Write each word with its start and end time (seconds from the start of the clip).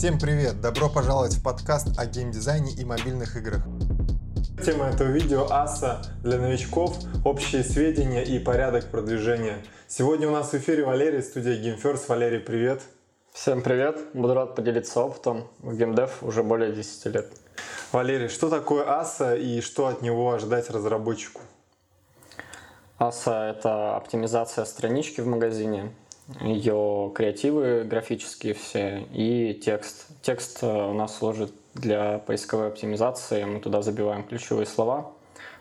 Всем 0.00 0.18
привет! 0.18 0.62
Добро 0.62 0.88
пожаловать 0.88 1.34
в 1.34 1.42
подкаст 1.42 1.98
о 1.98 2.06
геймдизайне 2.06 2.72
и 2.72 2.86
мобильных 2.86 3.36
играх. 3.36 3.60
Тема 4.64 4.86
этого 4.86 5.08
видео 5.08 5.46
АСА 5.50 6.00
для 6.22 6.38
новичков, 6.38 6.96
общие 7.22 7.62
сведения 7.62 8.22
и 8.22 8.38
порядок 8.38 8.86
продвижения. 8.86 9.62
Сегодня 9.88 10.26
у 10.26 10.30
нас 10.30 10.52
в 10.52 10.54
эфире 10.54 10.86
Валерий, 10.86 11.22
студия 11.22 11.62
GameFirst. 11.62 12.04
Валерий, 12.08 12.40
привет! 12.40 12.80
Всем 13.34 13.60
привет! 13.60 13.98
Буду 14.14 14.32
рад 14.32 14.56
поделиться 14.56 15.02
опытом. 15.02 15.46
В 15.58 15.76
геймдев 15.76 16.22
уже 16.22 16.42
более 16.42 16.72
10 16.72 17.04
лет. 17.12 17.30
Валерий, 17.92 18.28
что 18.28 18.48
такое 18.48 18.84
АСА 18.98 19.36
и 19.36 19.60
что 19.60 19.86
от 19.86 20.00
него 20.00 20.32
ожидать 20.32 20.70
разработчику? 20.70 21.42
АСА— 22.96 23.50
это 23.54 23.96
оптимизация 23.96 24.64
странички 24.64 25.20
в 25.20 25.26
магазине, 25.26 25.92
ее 26.40 27.12
креативы 27.14 27.84
графические 27.84 28.54
все 28.54 29.06
и 29.12 29.54
текст. 29.54 30.06
Текст 30.22 30.62
э, 30.62 30.66
у 30.66 30.94
нас 30.94 31.16
служит 31.16 31.52
для 31.74 32.18
поисковой 32.18 32.68
оптимизации, 32.68 33.44
мы 33.44 33.60
туда 33.60 33.82
забиваем 33.82 34.24
ключевые 34.24 34.66
слова 34.66 35.12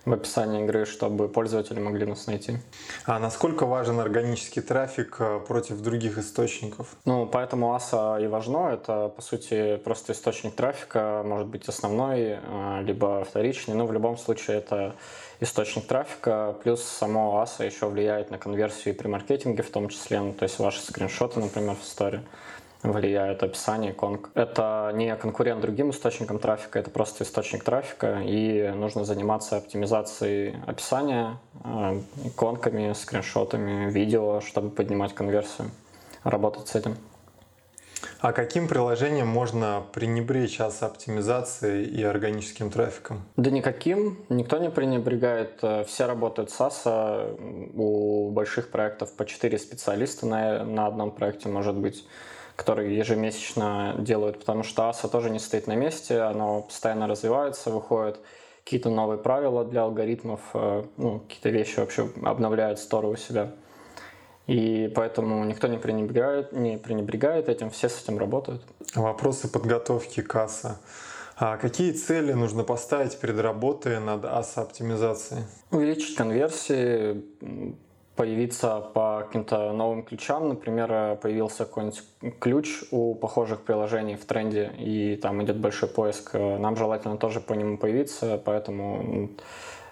в 0.06 0.14
описании 0.14 0.64
игры, 0.64 0.86
чтобы 0.86 1.28
пользователи 1.28 1.80
могли 1.80 2.06
нас 2.06 2.28
найти. 2.28 2.58
А 3.06 3.20
насколько 3.20 3.66
важен 3.66 4.00
органический 4.00 4.62
трафик 4.62 5.18
э, 5.20 5.40
против 5.48 5.82
других 5.82 6.18
источников? 6.18 6.96
Ну, 7.06 7.26
поэтому 7.26 7.74
АСА 7.76 8.18
и 8.20 8.28
важно. 8.28 8.70
Это, 8.74 9.10
по 9.10 9.22
сути, 9.22 9.78
просто 9.78 10.14
источник 10.14 10.56
трафика, 10.56 11.24
может 11.26 11.48
быть 11.48 11.68
основной, 11.68 12.40
э, 12.42 12.82
либо 12.84 13.24
вторичный, 13.24 13.76
но 13.76 13.86
в 13.86 13.94
любом 13.94 14.18
случае 14.18 14.58
это 14.58 14.96
источник 15.40 15.88
трафика, 15.88 16.56
плюс 16.64 16.84
само 16.84 17.42
АСА 17.42 17.64
еще 17.64 17.88
влияет 17.88 18.32
на 18.32 18.38
конверсию 18.38 18.94
и 18.94 18.98
при 18.98 19.08
маркетинге 19.08 19.64
в 19.64 19.70
том 19.70 19.90
числе, 19.90 20.20
ну, 20.20 20.34
то 20.34 20.44
есть 20.44 20.60
ваши 20.60 20.82
скриншоты, 20.82 21.40
например, 21.40 21.76
в 21.76 21.84
истории 21.84 22.22
влияет 22.84 23.44
описание 23.44 23.92
иконок. 23.92 24.30
Это 24.34 24.92
не 24.96 25.16
конкурент 25.16 25.62
другим 25.62 25.92
источникам 25.92 26.40
трафика, 26.40 26.80
это 26.80 26.90
просто 26.90 27.24
источник 27.24 27.64
трафика, 27.64 28.22
и 28.24 28.72
нужно 28.76 29.04
заниматься 29.04 29.58
оптимизацией 29.58 30.56
описания, 30.66 31.38
э, 31.64 32.02
иконками, 32.26 32.94
скриншотами, 32.94 33.92
видео, 33.92 34.42
чтобы 34.42 34.70
поднимать 34.70 35.14
конверсию, 35.14 35.72
работать 36.24 36.68
с 36.68 36.76
этим. 36.76 36.98
А 38.22 38.34
каким 38.34 38.68
приложением 38.68 39.28
можно 39.28 39.84
пренебречь 39.94 40.60
ас 40.60 40.84
оптимизацией 40.84 41.86
и 41.86 42.04
органическим 42.04 42.70
трафиком? 42.70 43.22
Да 43.38 43.50
никаким. 43.50 44.20
Никто 44.30 44.58
не 44.58 44.70
пренебрегает. 44.70 45.60
Э, 45.62 45.84
все 45.86 46.06
работают 46.06 46.50
с 46.50 46.60
АСА. 46.60 47.28
У 47.76 48.30
больших 48.32 48.72
проектов 48.72 49.14
по 49.14 49.26
4 49.26 49.58
специалиста 49.58 50.26
на, 50.26 50.64
на 50.66 50.88
одном 50.88 51.12
проекте 51.12 51.50
может 51.50 51.76
быть 51.76 52.06
которые 52.60 52.98
ежемесячно 52.98 53.96
делают, 54.00 54.40
потому 54.40 54.64
что 54.64 54.90
АСА 54.90 55.08
тоже 55.08 55.30
не 55.30 55.40
стоит 55.40 55.68
на 55.68 55.76
месте, 55.76 56.20
оно 56.20 56.64
постоянно 56.64 57.08
развивается, 57.08 57.72
выходят 57.72 58.20
какие-то 58.66 58.90
новые 58.90 59.18
правила 59.18 59.64
для 59.64 59.84
алгоритмов, 59.84 60.42
э, 60.54 60.84
ну, 60.98 61.22
какие-то 61.22 61.50
вещи 61.52 61.80
вообще 61.80 62.10
обновляют 62.22 62.80
сторы 62.80 63.08
у 63.08 63.16
себя. 63.16 63.52
И 64.46 64.92
поэтому 64.94 65.46
никто 65.46 65.68
не 65.68 65.78
пренебрегает, 65.78 66.52
не 66.52 66.78
пренебрегает 66.78 67.48
этим, 67.48 67.70
все 67.70 67.88
с 67.88 68.04
этим 68.04 68.20
работают. 68.20 68.62
Вопросы 68.94 69.48
подготовки 69.48 70.22
касса. 70.22 70.82
А 71.38 71.56
какие 71.56 71.94
цели 71.94 72.34
нужно 72.34 72.66
поставить 72.66 73.18
перед 73.18 73.40
работой 73.40 74.02
над 74.02 74.26
АСА-оптимизацией? 74.26 75.44
Увеличить 75.72 76.18
конверсии, 76.18 77.24
появиться 78.20 78.82
по 78.82 79.24
каким-то 79.26 79.72
новым 79.72 80.04
ключам. 80.04 80.50
Например, 80.50 81.16
появился 81.16 81.64
какой-нибудь 81.64 82.04
ключ 82.40 82.84
у 82.92 83.16
похожих 83.16 83.62
приложений 83.62 84.18
в 84.18 84.26
тренде, 84.26 84.74
и 84.78 85.16
там 85.16 85.42
идет 85.42 85.56
большой 85.56 85.88
поиск. 85.88 86.34
Нам 86.34 86.76
желательно 86.76 87.16
тоже 87.18 87.40
по 87.40 87.54
нему 87.54 87.78
появиться, 87.78 88.38
поэтому 88.44 89.30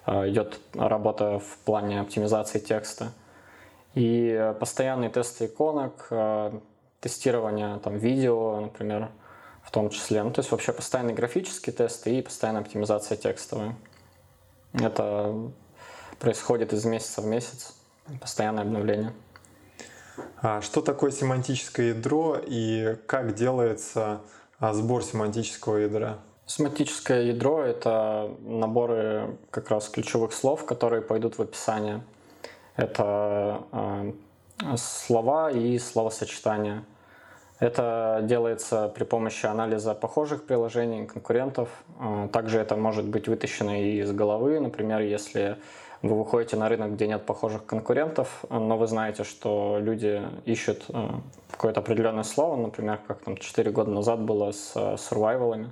э, 0.06 0.28
идет 0.28 0.60
работа 0.74 1.40
в 1.40 1.58
плане 1.60 2.02
оптимизации 2.02 2.60
текста. 2.60 3.14
И 3.96 4.54
постоянные 4.60 5.10
тесты 5.10 5.46
иконок, 5.46 6.08
э, 6.10 6.52
тестирование 7.00 7.80
там, 7.80 7.96
видео, 7.96 8.60
например, 8.60 9.08
в 9.64 9.72
том 9.72 9.90
числе. 9.90 10.22
Ну, 10.24 10.32
то 10.32 10.42
есть 10.42 10.52
вообще 10.52 10.74
постоянные 10.74 11.16
графические 11.16 11.74
тесты 11.74 12.18
и 12.18 12.22
постоянная 12.22 12.64
оптимизация 12.64 13.16
текстовая. 13.16 13.78
Это 14.74 15.34
происходит 16.20 16.74
из 16.74 16.84
месяца 16.84 17.22
в 17.22 17.26
месяц 17.26 17.77
постоянное 18.20 18.64
обновление. 18.64 19.14
А 20.42 20.62
что 20.62 20.82
такое 20.82 21.12
семантическое 21.12 21.90
ядро 21.90 22.38
и 22.46 22.98
как 23.06 23.36
делается 23.36 24.22
а, 24.60 24.74
сбор 24.74 25.04
семантического 25.04 25.78
ядра? 25.78 26.20
Семантическое 26.46 27.24
ядро— 27.24 27.62
это 27.64 28.32
наборы 28.42 29.38
как 29.52 29.70
раз 29.70 29.90
ключевых 29.90 30.32
слов, 30.32 30.66
которые 30.66 31.02
пойдут 31.02 31.38
в 31.38 31.42
описание. 31.42 32.02
Это 32.78 33.64
э, 33.72 34.14
слова 34.78 35.52
и 35.52 35.78
словосочетания. 35.78 36.86
Это 37.60 38.22
делается 38.24 38.88
при 38.88 39.04
помощи 39.04 39.46
анализа 39.46 39.94
похожих 39.96 40.46
приложений, 40.46 41.08
конкурентов. 41.08 41.70
Также 42.32 42.60
это 42.60 42.76
может 42.76 43.06
быть 43.06 43.28
вытащено 43.28 43.82
и 43.82 44.02
из 44.02 44.12
головы. 44.12 44.60
Например, 44.60 45.02
если 45.02 45.58
вы 46.02 46.18
выходите 46.18 46.56
на 46.58 46.70
рынок, 46.70 46.94
где 46.94 47.08
нет 47.08 47.26
похожих 47.26 47.66
конкурентов, 47.66 48.46
но 48.50 48.78
вы 48.78 48.88
знаете, 48.88 49.24
что 49.24 49.78
люди 49.80 50.22
ищут 50.46 50.86
э, 50.90 51.10
какое-то 51.52 51.80
определенное 51.80 52.24
слово, 52.24 52.56
например, 52.56 53.00
как 53.08 53.22
там 53.22 53.38
4 53.38 53.72
года 53.72 53.92
назад 53.92 54.22
было 54.22 54.52
с 54.52 54.98
сурвайвалами. 54.98 55.72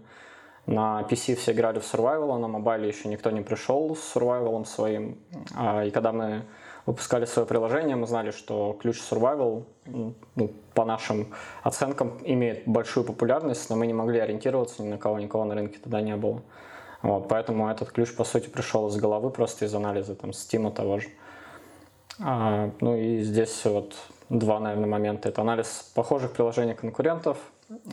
На 0.65 1.05
PC 1.07 1.35
все 1.35 1.51
играли 1.51 1.79
в 1.79 1.83
survival, 1.83 2.33
а 2.33 2.39
на 2.39 2.47
мобайле 2.47 2.87
еще 2.87 3.07
никто 3.07 3.29
не 3.29 3.41
пришел 3.41 3.95
с 3.95 4.15
survival 4.15 4.65
своим. 4.65 5.19
А, 5.55 5.85
и 5.85 5.91
когда 5.91 6.11
мы 6.11 6.41
выпускали 6.87 7.25
свое 7.25 7.47
приложение, 7.47 7.95
мы 7.95 8.07
знали, 8.07 8.31
что 8.31 8.75
ключ 8.79 8.99
survival, 8.99 9.65
ну, 9.85 10.51
по 10.73 10.85
нашим 10.85 11.33
оценкам, 11.61 12.19
имеет 12.23 12.63
большую 12.67 13.05
популярность, 13.05 13.69
но 13.69 13.75
мы 13.75 13.85
не 13.85 13.93
могли 13.93 14.19
ориентироваться 14.19 14.81
ни 14.81 14.89
на 14.89 14.97
кого, 14.97 15.19
никого 15.19 15.45
на 15.45 15.53
рынке 15.53 15.77
тогда 15.81 16.01
не 16.01 16.15
было. 16.15 16.41
Вот, 17.05 17.27
поэтому 17.27 17.69
этот 17.69 17.91
ключ, 17.91 18.15
по 18.15 18.23
сути, 18.23 18.49
пришел 18.49 18.87
из 18.87 18.95
головы, 18.95 19.29
просто 19.29 19.65
из 19.65 19.75
анализа 19.75 20.15
там 20.15 20.31
Steam 20.31 20.73
того 20.73 20.99
же. 20.99 21.09
А, 22.19 22.71
ну 22.81 22.97
и 22.97 23.21
здесь 23.21 23.63
вот 23.65 23.93
два, 24.29 24.59
наверное, 24.59 24.89
момента. 24.89 25.29
Это 25.29 25.41
анализ 25.41 25.91
похожих 25.93 26.31
приложений 26.31 26.73
конкурентов 26.73 27.37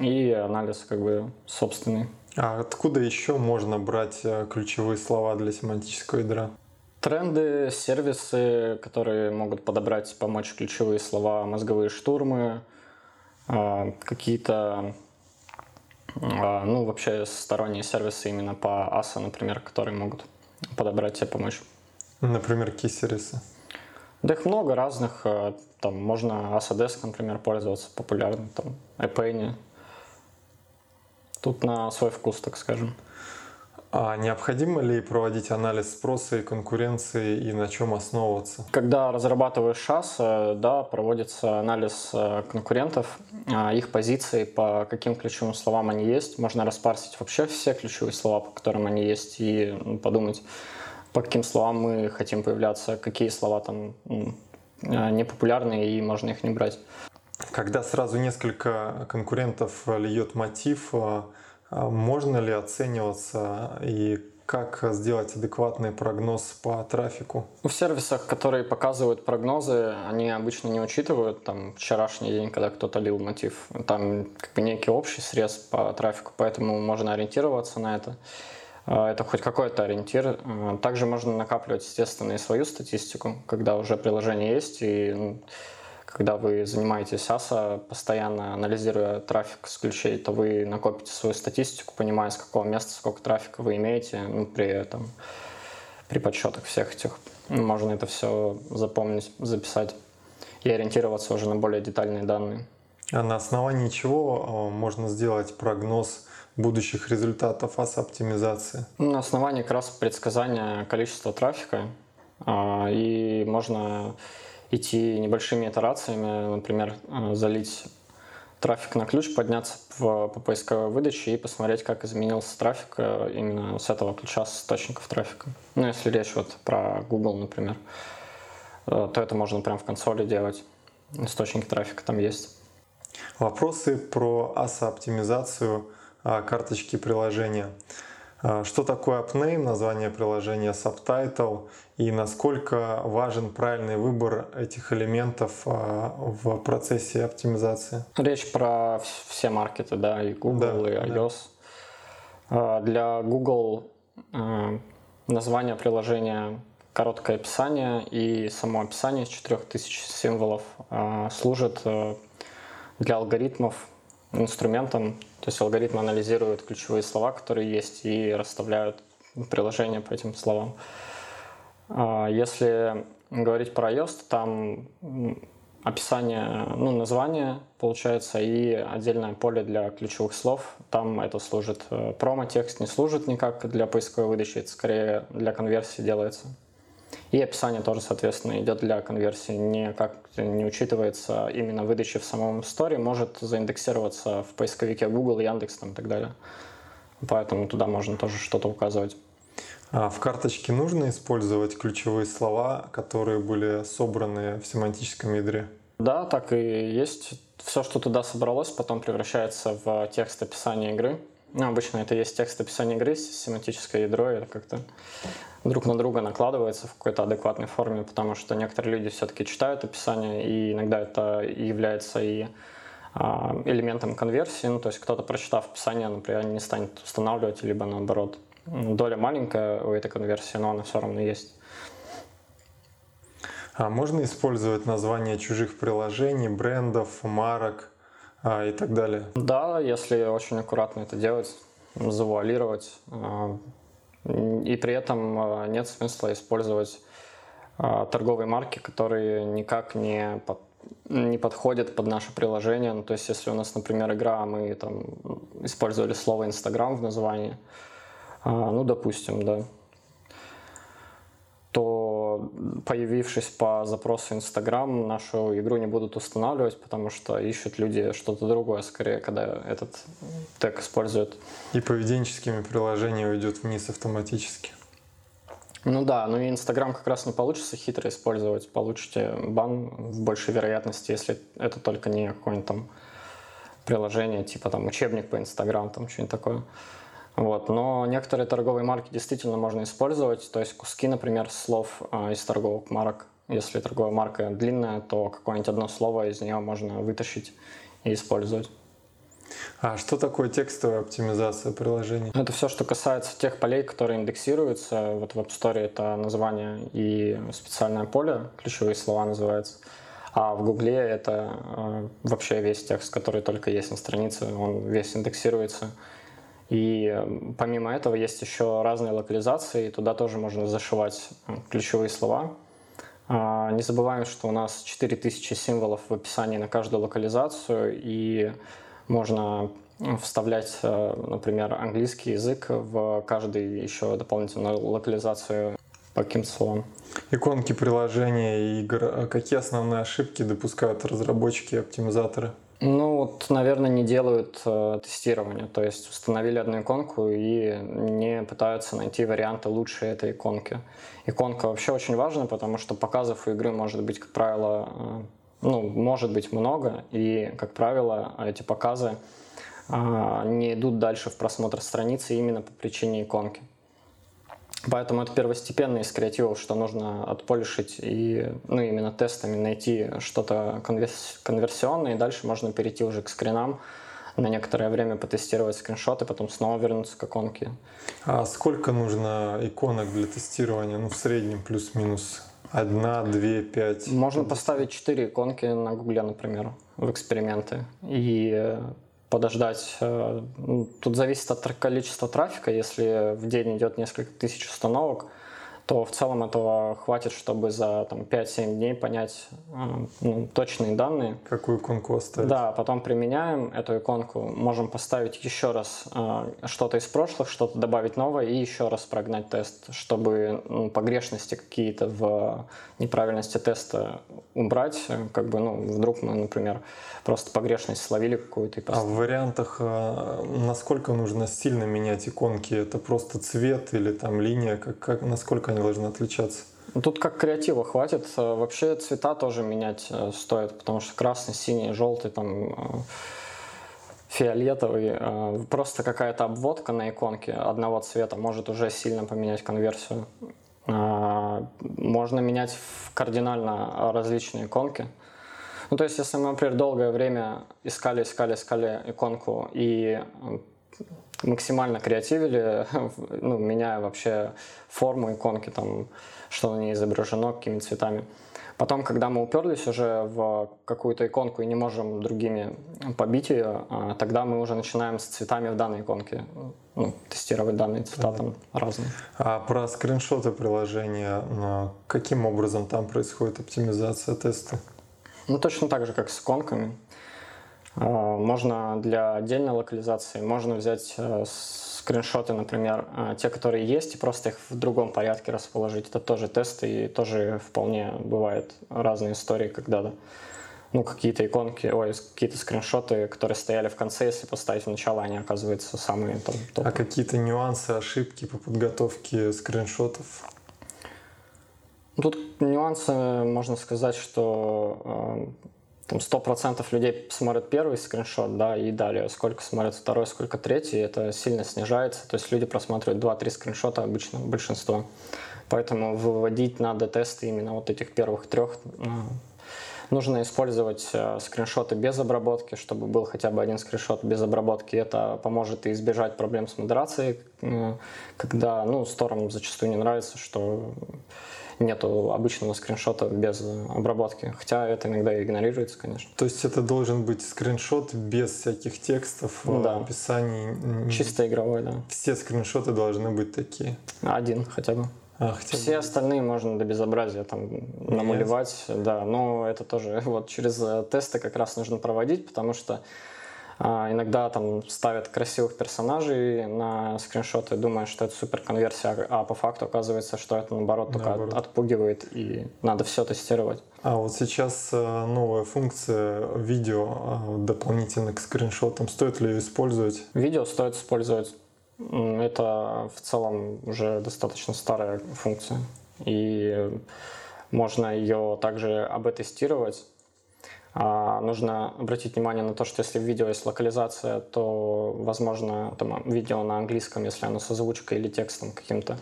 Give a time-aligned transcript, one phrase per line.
[0.00, 2.08] и анализ как бы собственный.
[2.38, 6.50] А откуда еще можно брать э, ключевые слова для семантического ядра?
[7.00, 12.62] Тренды, сервисы, которые могут подобрать, помочь ключевые слова, мозговые штурмы,
[13.46, 14.94] а, какие-то
[16.20, 20.24] ну, вообще сторонние сервисы именно по ASA, например, которые могут
[20.76, 21.60] подобрать тебе помочь.
[22.20, 23.40] Например, какие сервисы?
[24.22, 25.22] Да их много разных.
[25.24, 29.54] А, там можно ASADesk, например, пользоваться популярным, там, iPane.
[31.40, 32.94] Тут на свой вкус, так скажем.
[33.94, 38.64] А необходимо ли проводить анализ спроса и конкуренции и на чем основываться?
[38.70, 43.18] Когда разрабатываешь шас, э, да, проводится анализ э, конкурентов,
[43.52, 46.38] а, их позиций, по каким ключевым словам они есть.
[46.38, 50.42] Можно распарсить вообще все ключевые слова, по которым они есть, и подумать,
[51.12, 56.50] по каким словам мы хотим появляться, какие слова там э, непопулярные, и можно их не
[56.50, 56.78] брать.
[57.50, 61.26] Когда сразу несколько конкурентов льет мотив, а
[61.72, 67.46] можно ли оцениваться и как сделать адекватный прогноз по трафику?
[67.62, 73.18] В сервисах, которые показывают прогнозы, они обычно не учитывают там вчерашний день, когда кто-то лил
[73.18, 73.68] мотив.
[73.86, 78.16] Там как бы некий общий срез по трафику, поэтому можно ориентироваться на это.
[78.84, 80.38] А, это хоть какой-то ориентир.
[80.44, 85.38] А, также можно накапливать, естественно, и свою статистику, когда уже приложение есть, и ну,
[86.12, 92.30] когда вы занимаетесь ASA, постоянно анализируя трафик с ключей, то вы накопите свою статистику, понимая,
[92.30, 95.10] с какого места сколько трафика вы имеете, ну, при этом,
[96.08, 97.18] при подсчетах всех этих.
[97.48, 99.94] Можно это все запомнить, записать
[100.62, 102.66] и ориентироваться уже на более детальные данные.
[103.10, 106.24] А на основании чего а, можно сделать прогноз
[106.56, 108.84] будущих результатов АС-оптимизации?
[108.98, 111.88] На основании как раз предсказания количества трафика.
[112.44, 114.14] А, и можно
[114.72, 117.84] идти небольшими итерациями, например, а, залить
[118.58, 123.78] трафик на ключ, подняться по, по поисковой выдаче и посмотреть, как изменился трафик э, именно
[123.78, 125.50] с этого ключа, с источников трафика.
[125.74, 127.76] Ну, если речь вот про Google, например,
[128.86, 130.62] э, то это можно прямо в консоли делать.
[131.12, 132.56] Источники трафика там есть.
[133.40, 135.90] Вопросы про ASA-оптимизацию
[136.22, 137.68] а, карточки приложения.
[138.42, 146.14] А, что такое AppName, название приложения, Subtitle и насколько важен правильный выбор этих элементов а,
[146.18, 148.04] в процессе оптимизации?
[148.16, 151.34] Речь про все маркеты, да, и Google, да, и iOS.
[152.50, 152.80] Да.
[152.80, 153.90] Для Google
[155.26, 156.60] название приложения
[156.92, 160.62] короткое описание и само описание из 4000 символов
[161.30, 161.82] служит
[162.98, 163.74] для алгоритмов
[164.32, 165.14] инструментом.
[165.40, 169.02] То есть алгоритмы анализируют ключевые слова, которые есть, и расставляют
[169.50, 170.76] приложения по этим словам.
[171.88, 174.88] А, если говорить про iOS, то там
[175.82, 180.76] описание, ну, название получается и отдельное поле для ключевых слов.
[180.90, 181.84] Там это служит.
[181.90, 186.46] Э, промо-текст не служит никак для поисковой выдачи, это скорее для конверсии делается.
[187.30, 192.98] И описание тоже, соответственно, идет для конверсии, никак не учитывается именно выдача в самом Store,
[192.98, 196.32] может заиндексироваться в поисковике Google, Яндекс там, и так далее.
[197.28, 199.16] Поэтому туда можно тоже что-то указывать.
[199.90, 205.68] А в карточке нужно использовать ключевые слова, которые были собраны в семантическом ядре?
[205.98, 207.34] Да, так и есть.
[207.58, 211.20] Все, что туда собралось, потом превращается в текст описания игры.
[211.54, 214.80] Ну, обычно это есть текст описания игры, семантическое ядро, это как-то
[215.64, 220.48] друг на друга накладывается в какой-то адекватной форме, потому что некоторые люди все-таки читают описание,
[220.48, 222.46] и иногда это является и
[223.12, 228.38] а, элементом конверсии, ну, то есть кто-то, прочитав описание, например, не станет устанавливать, либо наоборот.
[228.64, 231.54] Доля маленькая у этой конверсии, но она все равно есть.
[233.74, 237.91] А можно использовать названия чужих приложений, брендов, марок
[238.42, 239.24] а, и так далее?
[239.34, 241.54] Да, если очень аккуратно это делать,
[241.94, 243.58] завуалировать, а,
[244.24, 247.00] и при этом а, нет смысла использовать
[247.78, 250.58] а, торговые марки, которые никак не, под,
[251.08, 252.92] не подходят под наше приложение.
[252.92, 255.04] Ну, то есть, если у нас, например, игра, мы там
[255.62, 257.56] использовали слово Инстаграм в названии,
[258.44, 259.62] ну, допустим, да,
[262.84, 268.82] появившись по запросу Инстаграм, нашу игру не будут устанавливать, потому что ищут люди что-то другое,
[268.82, 269.98] скорее, когда этот
[270.58, 271.36] тег используют.
[271.72, 274.72] И поведенческими приложениями уйдет вниз автоматически.
[275.84, 278.70] Ну да, ну и Инстаграм как раз не получится хитро использовать.
[278.70, 282.88] Получите бан в большей вероятности, если это только не какое-нибудь там
[283.84, 286.62] приложение, типа там учебник по Инстаграм, там что-нибудь такое.
[287.36, 287.68] Вот.
[287.68, 292.90] Но некоторые торговые марки действительно можно использовать, то есть куски, например, слов э, из торговых
[292.90, 293.26] марок.
[293.48, 297.52] Если торговая марка длинная, то какое-нибудь одно слово из нее можно вытащить
[298.04, 298.70] и использовать.
[299.80, 302.32] А что такое текстовая оптимизация приложений?
[302.34, 305.12] Это все, что касается тех полей, которые индексируются.
[305.14, 309.78] Вот в App Store это название и специальное поле, ключевые слова называются.
[310.34, 315.14] А в Гугле это э, вообще весь текст, который только есть на странице, он весь
[315.14, 315.90] индексируется.
[316.72, 317.14] И
[317.58, 321.28] помимо этого есть еще разные локализации, туда тоже можно зашивать
[321.68, 322.54] ключевые слова.
[323.28, 328.52] А, не забываем, что у нас 4000 символов в описании на каждую локализацию, и
[329.06, 329.70] можно
[330.22, 335.76] вставлять, э, например, английский язык в каждую еще дополнительную локализацию
[336.14, 336.84] по каким-то словам.
[337.30, 339.26] Иконки приложения и игр.
[339.30, 342.52] Какие основные ошибки допускают разработчики и оптимизаторы?
[342.84, 345.66] Ну, вот, наверное, не делают э, тестирование.
[345.66, 350.80] То есть установили одну иконку и не пытаются найти варианты лучше этой иконки.
[351.24, 355.20] Иконка вообще очень важна, потому что показов у игры может быть, как правило, э,
[355.62, 359.16] ну, может быть много, и, как правило, эти показы
[359.88, 363.62] э, не идут дальше в просмотр страницы именно по причине иконки.
[364.90, 371.40] Поэтому это первостепенно из креативов, что нужно отполишить и ну, именно тестами найти что-то конверс
[371.42, 373.80] конверсионное, и дальше можно перейти уже к скринам,
[374.36, 377.70] на некоторое время потестировать скриншоты, потом снова вернуться к иконке.
[378.24, 380.98] А сколько нужно иконок для тестирования?
[380.98, 384.08] Ну, в среднем плюс-минус Одна, две, пять.
[384.08, 387.84] Можно поставить четыре иконки на Гугле, например, в эксперименты.
[388.02, 388.78] И
[389.32, 389.96] подождать.
[390.00, 390.42] Э,
[391.00, 392.70] тут зависит от количества трафика.
[392.70, 395.24] Если в день идет несколько тысяч установок,
[395.86, 399.48] то в целом этого хватит, чтобы за там, 5-7 дней понять
[400.20, 401.38] ну, точные данные.
[401.48, 402.48] Какую иконку оставить.
[402.48, 408.16] Да, потом применяем эту иконку, можем поставить еще раз э, что-то из прошлых, что-то добавить
[408.16, 412.66] новое и еще раз прогнать тест, чтобы ну, погрешности какие-то в
[412.98, 414.20] неправильности теста
[414.54, 415.08] убрать.
[415.32, 416.80] Как бы, ну, вдруг мы, например,
[417.24, 418.80] просто погрешность словили какую-то.
[418.80, 422.74] И а в вариантах э, насколько нужно сильно менять иконки?
[422.74, 424.76] Это просто цвет или там линия?
[424.76, 426.62] Как, как, насколько они должны отличаться?
[426.94, 428.26] Ну, тут как креатива хватит.
[428.36, 432.74] Э, вообще цвета тоже менять э, стоит, потому что красный, синий, желтый, там э,
[434.28, 435.66] фиолетовый.
[435.66, 440.26] Просто какая-то обводка на иконке одного цвета может уже сильно поменять конверсию.
[440.86, 442.76] Можно менять
[443.12, 445.06] кардинально различные иконки.
[445.90, 450.18] Ну, то есть, если мы, например, долгое время искали, искали, искали иконку и
[451.42, 452.86] максимально креативили,
[453.40, 454.52] ну, меняя вообще
[454.88, 456.08] форму иконки, там,
[456.48, 458.24] что на ней изображено, какими цветами.
[458.76, 462.74] Потом, когда мы уперлись уже в какую-то иконку и не можем другими
[463.16, 466.44] побить ее, а, тогда мы уже начинаем с цветами в данной иконке
[466.96, 469.08] ну, тестировать данные цвета там разные.
[469.38, 471.42] А про скриншоты приложения,
[472.06, 474.78] каким образом там происходит оптимизация теста?
[475.48, 476.96] Ну, точно так же, как с иконками.
[477.94, 484.18] А, можно для отдельной локализации, можно взять э, скриншоты, например, э, те, которые есть, и
[484.18, 486.08] просто их в другом порядке расположить.
[486.08, 490.12] Это тоже тесты, и тоже вполне бывают разные истории, когда да,
[490.92, 495.38] ну, какие-то иконки, ой, какие-то скриншоты, которые стояли в конце, если поставить в начало, они
[495.38, 496.86] оказываются самые там топ.
[496.86, 500.50] А какие-то нюансы, ошибки по подготовке скриншотов?
[502.16, 505.66] Тут нюансы, можно сказать, что э,
[506.12, 511.32] там 100% людей смотрят первый скриншот, да, и далее сколько смотрят второй, сколько третий, это
[511.32, 512.28] сильно снижается.
[512.28, 515.06] То есть люди просматривают 2-3 скриншота обычно, большинство.
[515.68, 518.76] Поэтому выводить надо тесты именно вот этих первых трех.
[518.98, 519.22] Ну,
[520.10, 524.96] нужно использовать э, скриншоты без обработки, чтобы был хотя бы один скриншот без обработки.
[524.96, 527.40] Это поможет и избежать проблем с модерацией,
[528.36, 530.92] когда ну, сторонам зачастую не нравится, что
[531.82, 534.54] нету обычного скриншота без обработки.
[534.58, 536.30] Хотя это иногда игнорируется, конечно.
[536.36, 539.96] То есть это должен быть скриншот без всяких текстов, э, да.
[539.96, 541.10] описаний?
[541.10, 541.94] Чисто игровой, да.
[542.08, 543.96] Все скриншоты должны быть такие?
[544.22, 545.06] Один хотя бы.
[545.38, 545.96] А, хотя Все бы.
[545.96, 551.56] остальные можно до безобразия там намалевать, да, но это тоже вот через э, тесты как
[551.56, 553.00] раз нужно проводить, потому что
[553.82, 559.86] иногда там ставят красивых персонажей на скриншоты, думая, что это супер конверсия, а по факту
[559.86, 561.54] оказывается, что это наоборот только наоборот.
[561.54, 563.82] отпугивает и надо все тестировать.
[564.02, 569.08] А вот сейчас э, новая функция видео а, дополнительно к скриншотам.
[569.08, 570.22] Стоит ли ее использовать?
[570.34, 571.54] Видео стоит использовать.
[571.98, 575.78] Это в целом уже достаточно старая функция.
[576.24, 576.90] И
[577.72, 580.04] можно ее также об-тестировать
[580.94, 586.22] а, нужно обратить внимание на то, что если в видео есть локализация, то, возможно, там,
[586.24, 589.18] видео на английском, если оно с озвучкой или текстом каким-то,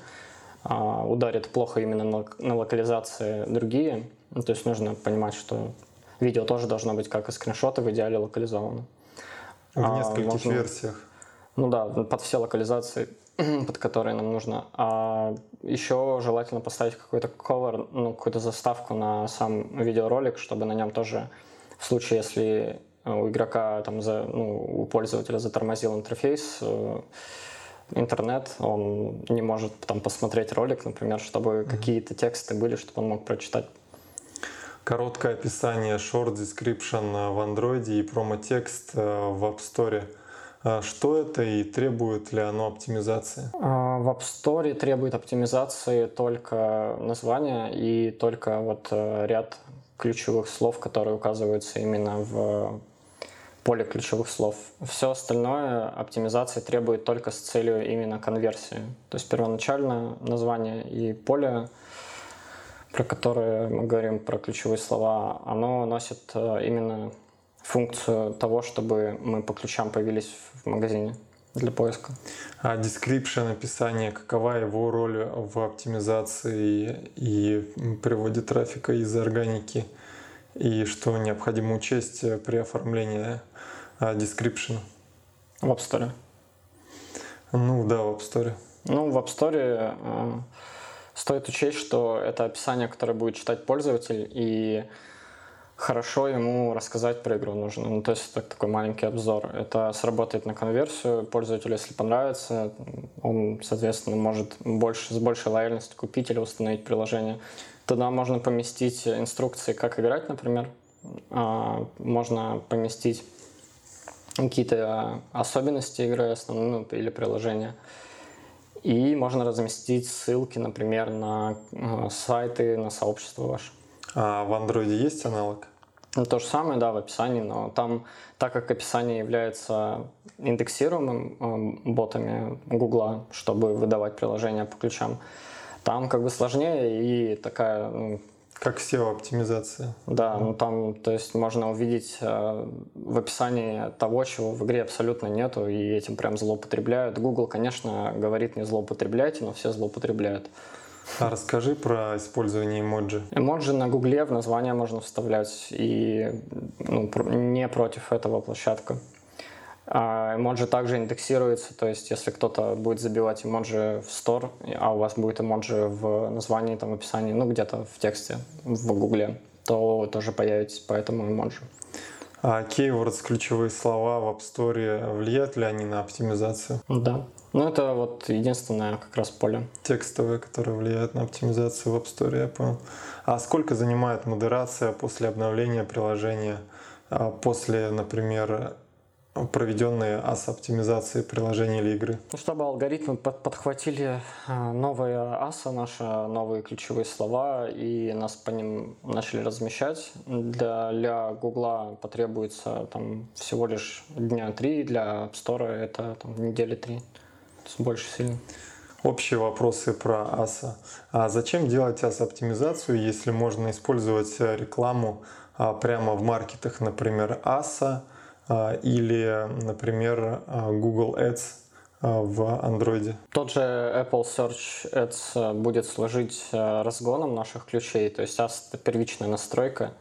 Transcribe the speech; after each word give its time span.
а, 0.64 1.06
ударит 1.06 1.48
плохо 1.48 1.80
именно 1.80 2.04
на, 2.04 2.24
на 2.38 2.56
локализации 2.56 3.44
другие. 3.46 4.08
Ну, 4.30 4.42
то 4.42 4.50
есть 4.50 4.66
нужно 4.66 4.94
понимать, 4.94 5.34
что 5.34 5.72
видео 6.18 6.44
тоже 6.44 6.66
должно 6.66 6.94
быть, 6.94 7.08
как 7.08 7.28
и 7.28 7.32
скриншоты, 7.32 7.82
в 7.82 7.90
идеале 7.90 8.18
локализовано. 8.18 8.82
В 9.74 9.78
а, 9.78 9.98
нескольких 9.98 10.32
можно, 10.32 10.52
версиях. 10.52 11.00
Ну 11.54 11.68
да, 11.68 11.86
под 11.86 12.20
все 12.20 12.38
локализации, 12.38 13.08
под 13.36 13.78
которые 13.78 14.14
нам 14.14 14.32
нужно. 14.32 14.66
А 14.72 15.36
еще 15.62 16.18
желательно 16.20 16.60
поставить 16.60 16.96
какой-то 16.96 17.28
ковер, 17.28 17.86
ну, 17.92 18.12
какую-то 18.12 18.40
заставку 18.40 18.94
на 18.94 19.28
сам 19.28 19.78
видеоролик, 19.78 20.36
чтобы 20.36 20.64
на 20.64 20.72
нем 20.72 20.90
тоже 20.90 21.30
в 21.80 21.86
случае, 21.86 22.18
если 22.18 22.78
э, 23.04 23.10
у 23.10 23.30
игрока, 23.30 23.80
там, 23.82 24.02
за, 24.02 24.24
ну, 24.24 24.82
у 24.82 24.84
пользователя 24.84 25.38
затормозил 25.38 25.96
интерфейс, 25.96 26.58
э, 26.60 27.00
интернет, 27.94 28.54
он 28.58 29.24
не 29.30 29.40
может 29.40 29.72
там 29.86 30.00
посмотреть 30.00 30.52
ролик, 30.52 30.84
например, 30.84 31.18
чтобы 31.18 31.50
mm-hmm. 31.50 31.70
какие-то 31.70 32.14
тексты 32.14 32.54
были, 32.54 32.76
чтобы 32.76 33.02
он 33.02 33.08
мог 33.08 33.24
прочитать. 33.24 33.66
Короткое 34.84 35.32
описание 35.32 35.96
short 35.96 36.34
description 36.34 37.32
в 37.32 37.38
Android 37.38 37.90
и 37.90 38.02
промо-текст 38.02 38.90
э, 38.94 39.00
в 39.00 39.42
App 39.44 39.58
Store. 39.58 40.04
Что 40.82 41.16
это 41.16 41.42
и 41.42 41.64
требует 41.64 42.34
ли 42.34 42.42
оно 42.42 42.66
оптимизации? 42.66 43.48
В 43.54 44.06
App 44.10 44.20
Store 44.20 44.74
требует 44.74 45.14
оптимизации 45.14 46.04
только 46.04 46.98
название 47.00 47.72
и 47.72 48.10
только 48.10 48.60
вот 48.60 48.88
ряд 48.92 49.56
ключевых 50.00 50.48
слов, 50.48 50.78
которые 50.78 51.14
указываются 51.14 51.78
именно 51.78 52.18
в 52.18 52.80
поле 53.62 53.84
ключевых 53.84 54.28
слов. 54.28 54.56
Все 54.82 55.10
остальное 55.10 55.88
оптимизация 55.88 56.62
требует 56.62 57.04
только 57.04 57.30
с 57.30 57.38
целью 57.38 57.86
именно 57.86 58.18
конверсии. 58.18 58.80
То 59.10 59.16
есть 59.16 59.28
первоначально 59.28 60.16
название 60.20 60.82
и 60.88 61.12
поле, 61.12 61.68
про 62.92 63.04
которое 63.04 63.68
мы 63.68 63.86
говорим, 63.86 64.18
про 64.18 64.38
ключевые 64.38 64.78
слова, 64.78 65.42
оно 65.44 65.84
носит 65.84 66.30
э, 66.34 66.66
именно 66.66 67.12
функцию 67.62 68.32
того, 68.34 68.62
чтобы 68.62 69.18
мы 69.20 69.42
по 69.42 69.52
ключам 69.52 69.90
появились 69.90 70.34
в 70.64 70.66
магазине 70.66 71.14
для 71.54 71.70
поиска. 71.70 72.12
А 72.58 72.76
description, 72.76 73.50
описание, 73.50 74.12
какова 74.12 74.58
его 74.58 74.90
роль 74.90 75.24
в 75.24 75.58
оптимизации 75.58 77.10
и 77.16 77.72
приводе 78.02 78.40
трафика 78.40 78.92
из 78.92 79.14
органики? 79.16 79.84
И 80.54 80.84
что 80.84 81.16
необходимо 81.18 81.76
учесть 81.76 82.24
при 82.44 82.58
оформлении 82.58 83.40
а, 83.98 84.14
description? 84.14 84.78
В 85.60 85.70
App 85.70 85.78
Store. 85.78 86.10
Ну 87.52 87.86
да, 87.86 87.98
в 87.98 88.16
App 88.16 88.20
Store. 88.20 88.52
Ну, 88.84 89.10
в 89.10 89.18
App 89.18 89.26
Store 89.26 89.52
э, 89.54 90.40
стоит 91.14 91.48
учесть, 91.48 91.78
что 91.78 92.18
это 92.18 92.46
описание, 92.46 92.88
которое 92.88 93.12
будет 93.12 93.34
читать 93.34 93.66
пользователь, 93.66 94.28
и 94.32 94.84
хорошо 95.80 96.28
ему 96.28 96.74
рассказать 96.74 97.22
про 97.22 97.38
игру 97.38 97.54
нужно. 97.54 97.88
Ну, 97.88 98.02
то 98.02 98.10
есть 98.10 98.30
это 98.36 98.42
такой 98.42 98.68
маленький 98.68 99.06
обзор. 99.06 99.46
Это 99.54 99.92
сработает 99.92 100.44
на 100.44 100.54
конверсию. 100.54 101.24
Пользователю, 101.24 101.72
если 101.72 101.94
понравится, 101.94 102.72
он, 103.22 103.60
соответственно, 103.62 104.16
может 104.16 104.56
больше, 104.60 105.14
с 105.14 105.18
большей 105.18 105.50
лояльностью 105.50 105.96
купить 105.96 106.30
или 106.30 106.38
установить 106.38 106.84
приложение. 106.84 107.40
Туда 107.86 108.10
можно 108.10 108.38
поместить 108.38 109.08
инструкции, 109.08 109.72
как 109.72 109.98
играть, 109.98 110.28
например. 110.28 110.68
А, 111.30 111.86
можно 111.98 112.60
поместить 112.68 113.24
какие-то 114.36 115.22
особенности 115.32 116.02
игры 116.02 116.30
основные 116.30 116.86
ну, 116.90 116.96
или 116.96 117.08
приложения. 117.08 117.74
И 118.82 119.16
можно 119.16 119.44
разместить 119.44 120.08
ссылки, 120.08 120.58
например, 120.58 121.10
на 121.10 121.56
э, 121.72 122.08
сайты, 122.10 122.76
на 122.76 122.90
сообщество 122.90 123.46
ваше. 123.46 123.72
А 124.14 124.44
в 124.44 124.52
Android 124.52 124.88
есть 124.88 125.24
аналог? 125.24 125.66
Ну, 126.16 126.24
то 126.24 126.40
же 126.40 126.46
самое, 126.46 126.78
да, 126.78 126.90
в 126.90 126.96
описании, 126.96 127.40
но 127.40 127.70
там, 127.70 128.04
так 128.36 128.52
как 128.52 128.70
описание 128.70 129.18
является 129.18 130.06
индексируемым 130.38 131.36
э, 131.84 131.90
ботами 131.90 132.58
Гугла, 132.66 133.26
чтобы 133.30 133.76
выдавать 133.76 134.16
приложения 134.16 134.64
по 134.64 134.76
ключам, 134.76 135.18
там 135.84 136.08
как 136.08 136.22
бы 136.22 136.30
сложнее 136.30 137.32
и 137.32 137.36
такая 137.36 137.90
ну, 137.90 138.20
как 138.54 138.78
SEO-оптимизация. 138.78 139.94
Да, 140.06 140.36
ну 140.36 140.52
там, 140.52 140.94
то 140.94 141.12
есть 141.12 141.34
можно 141.34 141.70
увидеть 141.70 142.18
э, 142.20 142.68
в 142.94 143.18
описании 143.18 143.90
того, 143.98 144.24
чего 144.24 144.50
в 144.50 144.64
игре 144.66 144.82
абсолютно 144.82 145.28
нету, 145.28 145.68
и 145.68 145.76
этим 145.76 146.16
прям 146.16 146.36
злоупотребляют. 146.36 147.18
Google, 147.18 147.46
конечно, 147.46 148.12
говорит 148.16 148.56
не 148.56 148.66
злоупотребляйте, 148.66 149.44
но 149.44 149.52
все 149.52 149.70
злоупотребляют. 149.70 150.50
А 151.18 151.30
расскажи 151.30 151.74
про 151.74 152.16
использование 152.16 152.80
эмоджи. 152.80 153.22
Эмоджи 153.32 153.72
на 153.72 153.88
Гугле 153.88 154.24
в 154.24 154.32
название 154.32 154.74
можно 154.74 155.00
вставлять, 155.00 155.68
и 155.70 156.32
ну, 156.78 157.10
не 157.30 157.68
против 157.68 158.12
этого 158.12 158.40
площадка. 158.40 158.96
А 159.86 160.36
эмоджи 160.36 160.66
также 160.68 160.98
индексируется, 160.98 161.76
то 161.76 161.88
есть 161.88 162.10
если 162.10 162.30
кто-то 162.30 162.76
будет 162.76 163.00
забивать 163.00 163.44
эмоджи 163.44 164.02
в 164.06 164.08
store, 164.08 164.50
а 164.78 164.94
у 164.94 164.98
вас 164.98 165.14
будет 165.16 165.40
эмоджи 165.40 165.86
в 165.88 166.30
названии, 166.30 166.76
там, 166.76 166.90
в 166.90 166.94
описании, 166.94 167.32
ну 167.32 167.50
где-то 167.50 167.86
в 167.92 167.98
тексте 167.98 168.38
в 168.62 168.86
гугле, 168.96 169.40
то 169.64 170.06
тоже 170.06 170.30
появитесь 170.30 170.78
по 170.78 170.92
этому 170.92 171.26
эмоджи. 171.28 171.62
А 172.42 172.62
keywords, 172.62 173.22
ключевые 173.22 173.70
слова 173.70 174.20
в 174.20 174.36
App 174.36 174.40
Store, 174.40 175.12
влияют 175.12 175.56
ли 175.56 175.64
они 175.64 175.84
на 175.84 176.00
оптимизацию? 176.00 176.80
Да. 176.88 177.26
Ну, 177.52 177.68
это 177.68 177.94
вот 177.94 178.28
единственное 178.28 178.96
как 178.96 179.16
раз 179.16 179.30
поле. 179.30 179.66
Текстовые, 179.82 180.38
которые 180.38 180.76
влияют 180.76 181.14
на 181.14 181.22
оптимизацию 181.22 181.92
в 181.92 181.96
App 181.96 182.04
Store, 182.04 182.38
я 182.38 182.48
понял. 182.48 182.78
А 183.24 183.38
сколько 183.38 183.74
занимает 183.74 184.26
модерация 184.26 184.92
после 184.92 185.28
обновления 185.28 185.82
приложения? 185.84 186.58
А 187.08 187.30
после, 187.30 187.90
например, 187.90 188.76
проведенные 189.52 190.18
ас-оптимизации 190.18 191.22
приложений 191.22 191.78
или 191.78 191.90
игры. 191.90 192.18
Ну, 192.32 192.38
чтобы 192.38 192.64
алгоритмы 192.64 193.16
под 193.16 193.42
подхватили 193.42 194.20
а, 194.46 194.72
новые 194.72 195.18
аса, 195.18 195.70
наши 195.70 196.02
новые 196.02 196.62
ключевые 196.62 197.04
слова, 197.04 197.68
и 197.68 198.12
нас 198.12 198.34
по 198.36 198.50
ним 198.50 198.96
начали 199.02 199.42
размещать. 199.42 200.12
Для, 200.26 200.92
для 200.92 201.30
Гугла 201.32 201.96
потребуется 202.00 202.88
там, 202.92 203.28
всего 203.34 203.66
лишь 203.66 204.04
дня 204.10 204.52
три, 204.52 204.82
для 204.82 205.02
App 205.24 205.32
Store 205.32 205.66
это 205.66 206.16
там, 206.20 206.36
недели 206.36 206.74
три. 206.74 207.00
Больше 207.78 208.06
сильно. 208.16 208.38
Общие 209.02 209.38
вопросы 209.38 209.94
про 209.94 210.42
аса. 210.42 210.76
А 211.10 211.28
зачем 211.30 211.68
делать 211.68 212.04
ас-оптимизацию, 212.04 213.00
если 213.00 213.30
можно 213.30 213.70
использовать 213.70 214.38
рекламу 214.40 215.22
а, 215.56 215.72
прямо 215.72 216.14
в 216.14 216.22
маркетах, 216.22 216.80
например, 216.80 217.40
аса, 217.42 218.04
а, 218.48 218.74
или, 218.82 219.48
например, 219.62 220.42
а, 220.46 220.70
Google 220.70 221.16
Ads 221.16 221.40
в 222.02 222.40
Android. 222.64 223.14
Тот 223.30 223.52
же 223.52 223.60
Apple 223.60 224.24
Search 224.24 224.90
Ads 224.90 225.52
будет 225.52 225.84
служить 225.84 226.48
разгоном 226.50 227.34
наших 227.34 227.66
ключей, 227.66 228.08
то 228.08 228.22
есть 228.22 228.38
AS— 228.38 228.52
это 228.72 228.78
первичная 228.82 229.28
настройка, 229.28 229.92